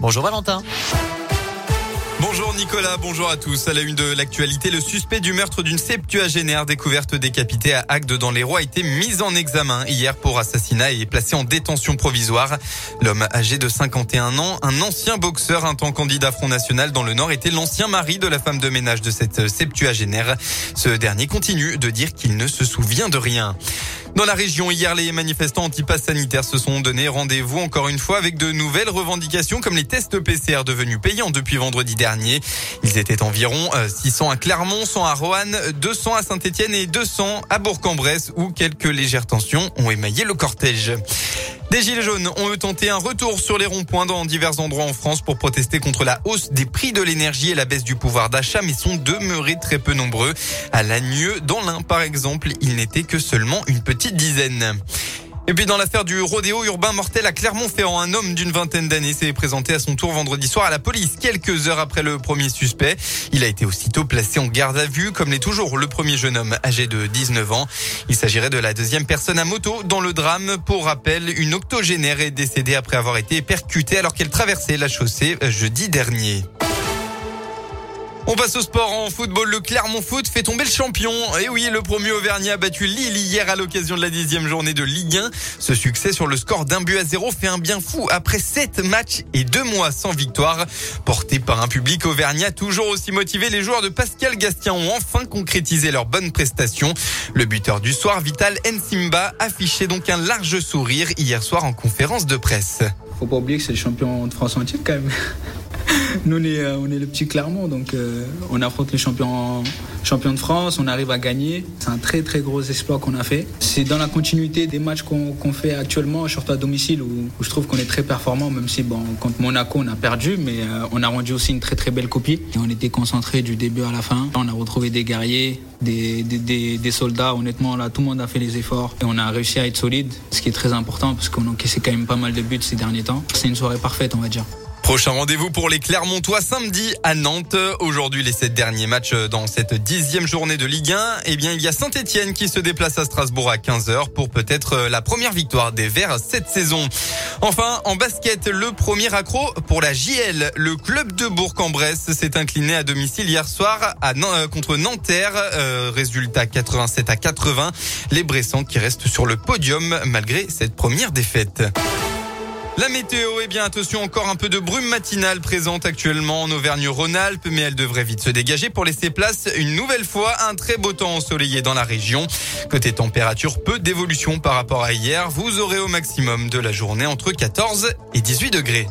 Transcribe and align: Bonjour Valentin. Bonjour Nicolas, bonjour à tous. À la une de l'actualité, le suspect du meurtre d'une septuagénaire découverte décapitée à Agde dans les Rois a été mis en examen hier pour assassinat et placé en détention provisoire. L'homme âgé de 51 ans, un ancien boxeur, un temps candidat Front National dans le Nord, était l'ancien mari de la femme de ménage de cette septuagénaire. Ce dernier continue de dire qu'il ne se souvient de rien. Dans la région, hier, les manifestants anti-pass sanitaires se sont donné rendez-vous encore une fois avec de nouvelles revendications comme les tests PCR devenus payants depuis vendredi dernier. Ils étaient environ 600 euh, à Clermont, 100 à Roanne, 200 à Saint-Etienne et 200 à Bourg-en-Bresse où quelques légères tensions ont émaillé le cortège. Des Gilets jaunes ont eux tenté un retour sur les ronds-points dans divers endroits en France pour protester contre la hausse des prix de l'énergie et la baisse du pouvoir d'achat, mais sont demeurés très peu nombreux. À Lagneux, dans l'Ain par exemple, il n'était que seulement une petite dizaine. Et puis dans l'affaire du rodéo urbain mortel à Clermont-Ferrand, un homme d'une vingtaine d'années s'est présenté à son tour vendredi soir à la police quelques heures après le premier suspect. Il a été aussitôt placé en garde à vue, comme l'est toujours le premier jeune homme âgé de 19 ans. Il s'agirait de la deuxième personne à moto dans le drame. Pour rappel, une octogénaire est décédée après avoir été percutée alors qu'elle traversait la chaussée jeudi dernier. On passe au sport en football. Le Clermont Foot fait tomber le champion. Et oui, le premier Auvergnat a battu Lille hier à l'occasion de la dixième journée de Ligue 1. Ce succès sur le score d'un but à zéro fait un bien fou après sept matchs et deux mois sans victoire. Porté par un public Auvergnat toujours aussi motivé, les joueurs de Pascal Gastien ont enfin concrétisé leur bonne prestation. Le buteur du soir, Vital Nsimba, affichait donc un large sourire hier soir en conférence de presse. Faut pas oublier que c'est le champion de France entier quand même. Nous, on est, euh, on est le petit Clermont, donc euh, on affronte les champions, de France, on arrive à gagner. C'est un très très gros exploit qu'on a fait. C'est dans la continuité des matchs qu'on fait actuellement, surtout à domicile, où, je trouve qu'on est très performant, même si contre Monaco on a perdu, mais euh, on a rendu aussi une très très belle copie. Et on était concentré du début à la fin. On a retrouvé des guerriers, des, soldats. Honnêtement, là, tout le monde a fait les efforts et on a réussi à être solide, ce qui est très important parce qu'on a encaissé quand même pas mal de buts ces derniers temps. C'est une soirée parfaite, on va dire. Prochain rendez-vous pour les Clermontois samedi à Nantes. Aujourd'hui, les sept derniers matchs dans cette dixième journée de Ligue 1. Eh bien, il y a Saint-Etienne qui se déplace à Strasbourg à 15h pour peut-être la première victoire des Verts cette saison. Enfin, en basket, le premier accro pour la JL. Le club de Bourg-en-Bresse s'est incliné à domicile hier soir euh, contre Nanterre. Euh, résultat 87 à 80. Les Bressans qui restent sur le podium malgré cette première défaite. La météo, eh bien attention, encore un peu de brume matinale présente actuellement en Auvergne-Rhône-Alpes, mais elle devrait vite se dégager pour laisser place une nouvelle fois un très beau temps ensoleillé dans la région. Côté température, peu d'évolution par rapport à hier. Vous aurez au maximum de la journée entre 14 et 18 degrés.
Bonjour 0.00 0.24
Valentin. 0.24 0.60
Bonjour 2.18 2.52
Nicolas, 2.54 2.96
bonjour 2.96 3.30
à 3.30 3.36
tous. 3.36 3.68
À 3.68 3.74
la 3.74 3.82
une 3.82 3.94
de 3.94 4.12
l'actualité, 4.16 4.70
le 4.70 4.80
suspect 4.80 5.20
du 5.20 5.32
meurtre 5.32 5.62
d'une 5.62 5.78
septuagénaire 5.78 6.66
découverte 6.66 7.14
décapitée 7.14 7.74
à 7.74 7.84
Agde 7.88 8.14
dans 8.14 8.32
les 8.32 8.42
Rois 8.42 8.58
a 8.58 8.62
été 8.62 8.82
mis 8.82 9.22
en 9.22 9.36
examen 9.36 9.86
hier 9.86 10.16
pour 10.16 10.40
assassinat 10.40 10.90
et 10.90 11.06
placé 11.06 11.36
en 11.36 11.44
détention 11.44 11.94
provisoire. 11.94 12.58
L'homme 13.02 13.28
âgé 13.32 13.58
de 13.58 13.68
51 13.68 14.36
ans, 14.38 14.58
un 14.62 14.80
ancien 14.80 15.16
boxeur, 15.16 15.64
un 15.64 15.76
temps 15.76 15.92
candidat 15.92 16.32
Front 16.32 16.48
National 16.48 16.90
dans 16.90 17.04
le 17.04 17.14
Nord, 17.14 17.30
était 17.30 17.50
l'ancien 17.50 17.86
mari 17.86 18.18
de 18.18 18.26
la 18.26 18.40
femme 18.40 18.58
de 18.58 18.68
ménage 18.68 19.00
de 19.00 19.12
cette 19.12 19.48
septuagénaire. 19.48 20.36
Ce 20.74 20.88
dernier 20.88 21.28
continue 21.28 21.78
de 21.78 21.90
dire 21.90 22.14
qu'il 22.14 22.36
ne 22.36 22.48
se 22.48 22.64
souvient 22.64 23.08
de 23.08 23.18
rien. 23.18 23.56
Dans 24.16 24.24
la 24.24 24.32
région, 24.32 24.70
hier, 24.70 24.94
les 24.94 25.12
manifestants 25.12 25.64
anti-pass 25.64 26.04
sanitaires 26.04 26.42
se 26.42 26.56
sont 26.56 26.80
donné 26.80 27.06
rendez-vous 27.06 27.58
encore 27.58 27.88
une 27.88 27.98
fois 27.98 28.16
avec 28.16 28.38
de 28.38 28.50
nouvelles 28.50 28.88
revendications 28.88 29.60
comme 29.60 29.76
les 29.76 29.84
tests 29.84 30.18
PCR 30.20 30.64
devenus 30.64 30.98
payants 31.02 31.28
depuis 31.28 31.58
vendredi 31.58 31.96
dernier. 31.96 32.40
Ils 32.82 32.96
étaient 32.96 33.22
environ 33.22 33.68
600 33.86 34.28
euh, 34.30 34.32
à 34.32 34.36
Clermont, 34.36 34.86
100 34.86 35.04
à 35.04 35.12
Roanne, 35.12 35.58
200 35.82 36.14
à 36.14 36.22
Saint-Etienne 36.22 36.74
et 36.74 36.86
200 36.86 37.42
à 37.50 37.58
Bourg-en-Bresse 37.58 38.32
où 38.36 38.48
quelques 38.52 38.84
légères 38.84 39.26
tensions 39.26 39.70
ont 39.76 39.90
émaillé 39.90 40.24
le 40.24 40.32
cortège. 40.32 40.94
Des 41.70 41.82
Gilets 41.82 42.02
jaunes 42.02 42.28
ont 42.36 42.48
eux 42.48 42.56
tenté 42.56 42.90
un 42.90 42.96
retour 42.96 43.40
sur 43.40 43.58
les 43.58 43.66
ronds-points 43.66 44.06
dans 44.06 44.24
divers 44.24 44.60
endroits 44.60 44.84
en 44.84 44.92
France 44.92 45.20
pour 45.20 45.36
protester 45.36 45.80
contre 45.80 46.04
la 46.04 46.20
hausse 46.24 46.52
des 46.52 46.64
prix 46.64 46.92
de 46.92 47.02
l'énergie 47.02 47.50
et 47.50 47.54
la 47.56 47.64
baisse 47.64 47.82
du 47.82 47.96
pouvoir 47.96 48.30
d'achat, 48.30 48.62
mais 48.62 48.72
sont 48.72 48.96
demeurés 48.96 49.56
très 49.60 49.80
peu 49.80 49.92
nombreux. 49.92 50.32
À 50.70 50.84
Lagneux, 50.84 51.40
dans 51.40 51.60
l'Ain 51.62 51.82
par 51.82 52.02
exemple, 52.02 52.50
il 52.60 52.76
n'était 52.76 53.02
que 53.02 53.18
seulement 53.18 53.60
une 53.66 53.82
petite 53.82 54.05
dizaine. 54.12 54.78
Et 55.48 55.54
puis 55.54 55.64
dans 55.64 55.76
l'affaire 55.76 56.04
du 56.04 56.20
rodéo 56.20 56.64
urbain 56.64 56.92
mortel 56.92 57.24
à 57.24 57.30
Clermont-Ferrand, 57.30 58.00
un 58.00 58.14
homme 58.14 58.34
d'une 58.34 58.50
vingtaine 58.50 58.88
d'années 58.88 59.12
s'est 59.12 59.32
présenté 59.32 59.74
à 59.74 59.78
son 59.78 59.94
tour 59.94 60.10
vendredi 60.10 60.48
soir 60.48 60.66
à 60.66 60.70
la 60.70 60.80
police 60.80 61.16
quelques 61.20 61.68
heures 61.68 61.78
après 61.78 62.02
le 62.02 62.18
premier 62.18 62.48
suspect. 62.48 62.96
Il 63.32 63.44
a 63.44 63.46
été 63.46 63.64
aussitôt 63.64 64.04
placé 64.04 64.40
en 64.40 64.48
garde 64.48 64.76
à 64.76 64.86
vue, 64.86 65.12
comme 65.12 65.30
l'est 65.30 65.38
toujours 65.38 65.78
le 65.78 65.86
premier 65.86 66.16
jeune 66.16 66.36
homme 66.36 66.58
âgé 66.64 66.88
de 66.88 67.06
19 67.06 67.52
ans. 67.52 67.68
Il 68.08 68.16
s'agirait 68.16 68.50
de 68.50 68.58
la 68.58 68.74
deuxième 68.74 69.06
personne 69.06 69.38
à 69.38 69.44
moto 69.44 69.84
dans 69.84 70.00
le 70.00 70.12
drame. 70.12 70.56
Pour 70.66 70.86
rappel, 70.86 71.32
une 71.38 71.54
octogénaire 71.54 72.20
est 72.20 72.32
décédée 72.32 72.74
après 72.74 72.96
avoir 72.96 73.16
été 73.16 73.40
percutée 73.40 73.98
alors 73.98 74.14
qu'elle 74.14 74.30
traversait 74.30 74.76
la 74.76 74.88
chaussée 74.88 75.38
jeudi 75.42 75.88
dernier. 75.88 76.42
On 78.28 78.34
passe 78.34 78.56
au 78.56 78.60
sport 78.60 78.92
en 78.92 79.08
football. 79.08 79.48
Le 79.48 79.60
Clermont 79.60 80.02
Foot 80.02 80.26
fait 80.26 80.42
tomber 80.42 80.64
le 80.64 80.70
champion. 80.70 81.12
Et 81.38 81.48
oui, 81.48 81.68
le 81.72 81.80
premier 81.80 82.10
Auvergnat 82.10 82.54
a 82.54 82.56
battu 82.56 82.86
Lille 82.86 83.16
hier 83.16 83.48
à 83.48 83.54
l'occasion 83.54 83.94
de 83.94 84.02
la 84.02 84.10
dixième 84.10 84.48
journée 84.48 84.74
de 84.74 84.82
Ligue 84.82 85.16
1. 85.16 85.30
Ce 85.60 85.76
succès 85.76 86.12
sur 86.12 86.26
le 86.26 86.36
score 86.36 86.64
d'un 86.64 86.80
but 86.80 86.98
à 86.98 87.04
zéro 87.04 87.30
fait 87.30 87.46
un 87.46 87.58
bien 87.58 87.78
fou 87.80 88.08
après 88.10 88.40
sept 88.40 88.80
matchs 88.80 89.22
et 89.32 89.44
deux 89.44 89.62
mois 89.62 89.92
sans 89.92 90.10
victoire. 90.10 90.66
Porté 91.04 91.38
par 91.38 91.62
un 91.62 91.68
public 91.68 92.04
Auvergnat 92.04 92.50
toujours 92.50 92.88
aussi 92.88 93.12
motivé, 93.12 93.48
les 93.48 93.62
joueurs 93.62 93.80
de 93.80 93.90
Pascal 93.90 94.36
Gastien 94.36 94.72
ont 94.72 94.90
enfin 94.96 95.24
concrétisé 95.24 95.92
leur 95.92 96.06
bonne 96.06 96.32
prestation. 96.32 96.92
Le 97.32 97.44
buteur 97.44 97.80
du 97.80 97.92
soir, 97.92 98.20
Vital 98.20 98.58
Nsimba, 98.66 99.34
affichait 99.38 99.86
donc 99.86 100.10
un 100.10 100.16
large 100.16 100.58
sourire 100.58 101.06
hier 101.16 101.44
soir 101.44 101.62
en 101.62 101.72
conférence 101.72 102.26
de 102.26 102.36
presse. 102.36 102.80
Faut 103.20 103.26
pas 103.26 103.36
oublier 103.36 103.58
que 103.58 103.64
c'est 103.64 103.72
le 103.72 103.78
champion 103.78 104.26
de 104.26 104.34
France 104.34 104.56
entier 104.56 104.80
quand 104.84 104.94
même. 104.94 105.12
Nous, 106.24 106.38
on 106.38 106.44
est, 106.44 106.58
euh, 106.58 106.78
on 106.78 106.90
est 106.90 106.98
le 106.98 107.06
petit 107.06 107.26
Clermont, 107.26 107.68
donc 107.68 107.94
euh, 107.94 108.24
on 108.50 108.62
affronte 108.62 108.92
les 108.92 108.98
champions, 108.98 109.62
de 109.62 110.36
France, 110.36 110.78
on 110.78 110.86
arrive 110.86 111.10
à 111.10 111.18
gagner. 111.18 111.64
C'est 111.78 111.90
un 111.90 111.98
très 111.98 112.22
très 112.22 112.40
gros 112.40 112.62
exploit 112.62 112.98
qu'on 112.98 113.14
a 113.14 113.22
fait. 113.22 113.46
C'est 113.60 113.84
dans 113.84 113.98
la 113.98 114.06
continuité 114.06 114.66
des 114.66 114.78
matchs 114.78 115.02
qu'on 115.02 115.52
fait 115.52 115.74
actuellement, 115.74 116.26
surtout 116.28 116.52
à 116.52 116.56
domicile, 116.56 117.02
où, 117.02 117.28
je 117.40 117.50
trouve 117.50 117.66
qu'on 117.66 117.76
est 117.76 117.88
très 117.88 118.02
performant, 118.02 118.50
même 118.50 118.68
si 118.68 118.84
contre 119.20 119.40
Monaco 119.40 119.80
on 119.82 119.88
a 119.88 119.96
perdu, 119.96 120.36
mais 120.38 120.62
euh, 120.62 120.86
on 120.92 121.02
a 121.02 121.08
rendu 121.08 121.32
aussi 121.32 121.52
une 121.52 121.60
très 121.60 121.76
très 121.76 121.90
belle 121.90 122.08
copie. 122.08 122.40
Et 122.54 122.58
on 122.58 122.70
était 122.70 122.88
concentré 122.88 123.42
du 123.42 123.56
début 123.56 123.82
à 123.82 123.92
la 123.92 124.02
fin. 124.02 124.28
On 124.34 124.48
a 124.48 124.52
retrouvé 124.52 124.90
des 124.90 125.04
guerriers, 125.04 125.60
des, 125.82 126.90
soldats. 126.90 127.34
Honnêtement, 127.34 127.76
là, 127.76 127.90
tout 127.90 128.00
le 128.00 128.06
monde 128.06 128.20
a 128.20 128.26
fait 128.26 128.38
les 128.38 128.56
efforts 128.56 128.94
et 129.00 129.04
on 129.04 129.18
a 129.18 129.30
réussi 129.30 129.58
à 129.58 129.66
être 129.66 129.76
solide, 129.76 130.12
ce 130.30 130.40
qui 130.40 130.48
est 130.48 130.52
très 130.52 130.72
important 130.72 131.14
parce 131.14 131.28
qu'on 131.28 131.46
a 131.46 131.50
encaissé 131.50 131.80
quand 131.80 131.90
même 131.90 132.06
pas 132.06 132.16
mal 132.16 132.32
de 132.32 132.42
buts 132.42 132.58
ces 132.60 132.76
derniers 132.76 133.02
temps. 133.02 133.22
C'est 133.34 133.48
une 133.48 133.56
soirée 133.56 133.78
parfaite, 133.78 134.14
on 134.14 134.20
va 134.20 134.28
dire. 134.28 134.44
Prochain 134.86 135.10
rendez-vous 135.10 135.50
pour 135.50 135.68
les 135.68 135.80
Clermontois 135.80 136.40
samedi 136.40 136.94
à 137.02 137.16
Nantes. 137.16 137.56
Aujourd'hui, 137.80 138.22
les 138.22 138.30
sept 138.30 138.54
derniers 138.54 138.86
matchs 138.86 139.14
dans 139.14 139.48
cette 139.48 139.74
dixième 139.74 140.28
journée 140.28 140.56
de 140.56 140.64
Ligue 140.64 140.92
1. 140.92 141.22
Eh 141.24 141.36
bien, 141.36 141.52
il 141.52 141.60
y 141.60 141.66
a 141.66 141.72
Saint-Etienne 141.72 142.32
qui 142.34 142.48
se 142.48 142.60
déplace 142.60 142.96
à 142.96 143.04
Strasbourg 143.04 143.50
à 143.50 143.56
15h 143.56 144.10
pour 144.10 144.30
peut-être 144.30 144.86
la 144.88 145.02
première 145.02 145.32
victoire 145.32 145.72
des 145.72 145.88
Verts 145.88 146.18
cette 146.20 146.48
saison. 146.48 146.88
Enfin, 147.40 147.80
en 147.84 147.96
basket, 147.96 148.46
le 148.46 148.70
premier 148.70 149.12
accro 149.12 149.52
pour 149.66 149.82
la 149.82 149.92
JL. 149.92 150.52
Le 150.54 150.76
club 150.76 151.16
de 151.16 151.26
Bourg-en-Bresse 151.26 152.12
s'est 152.12 152.38
incliné 152.38 152.76
à 152.76 152.84
domicile 152.84 153.28
hier 153.28 153.48
soir 153.48 153.96
euh, 154.04 154.46
contre 154.46 154.76
Nanterre. 154.76 155.32
Euh, 155.34 155.90
résultat 155.92 156.46
87 156.46 157.10
à 157.10 157.16
80. 157.16 157.72
Les 158.12 158.22
Bressans 158.22 158.62
qui 158.62 158.78
restent 158.78 159.08
sur 159.08 159.26
le 159.26 159.36
podium 159.36 159.98
malgré 160.04 160.46
cette 160.48 160.76
première 160.76 161.10
défaite. 161.10 161.64
La 162.78 162.90
météo, 162.90 163.40
eh 163.42 163.46
bien 163.46 163.64
attention, 163.64 164.02
encore 164.02 164.28
un 164.28 164.36
peu 164.36 164.50
de 164.50 164.58
brume 164.58 164.86
matinale 164.88 165.40
présente 165.40 165.86
actuellement 165.86 166.42
en 166.42 166.50
Auvergne-Rhône-Alpes, 166.50 167.48
mais 167.50 167.62
elle 167.62 167.74
devrait 167.74 168.04
vite 168.04 168.22
se 168.22 168.28
dégager 168.28 168.68
pour 168.68 168.84
laisser 168.84 169.08
place 169.08 169.48
une 169.56 169.74
nouvelle 169.74 170.04
fois 170.04 170.34
un 170.46 170.54
très 170.54 170.76
beau 170.76 170.92
temps 170.92 171.14
ensoleillé 171.14 171.62
dans 171.62 171.72
la 171.72 171.84
région. 171.84 172.26
Côté 172.70 172.92
température, 172.92 173.62
peu 173.64 173.78
d'évolution 173.78 174.40
par 174.40 174.54
rapport 174.54 174.84
à 174.84 174.92
hier. 174.92 175.30
Vous 175.30 175.58
aurez 175.58 175.78
au 175.78 175.88
maximum 175.88 176.50
de 176.50 176.58
la 176.58 176.70
journée 176.70 177.06
entre 177.06 177.32
14 177.32 177.94
et 178.12 178.20
18 178.20 178.50
degrés. 178.50 178.86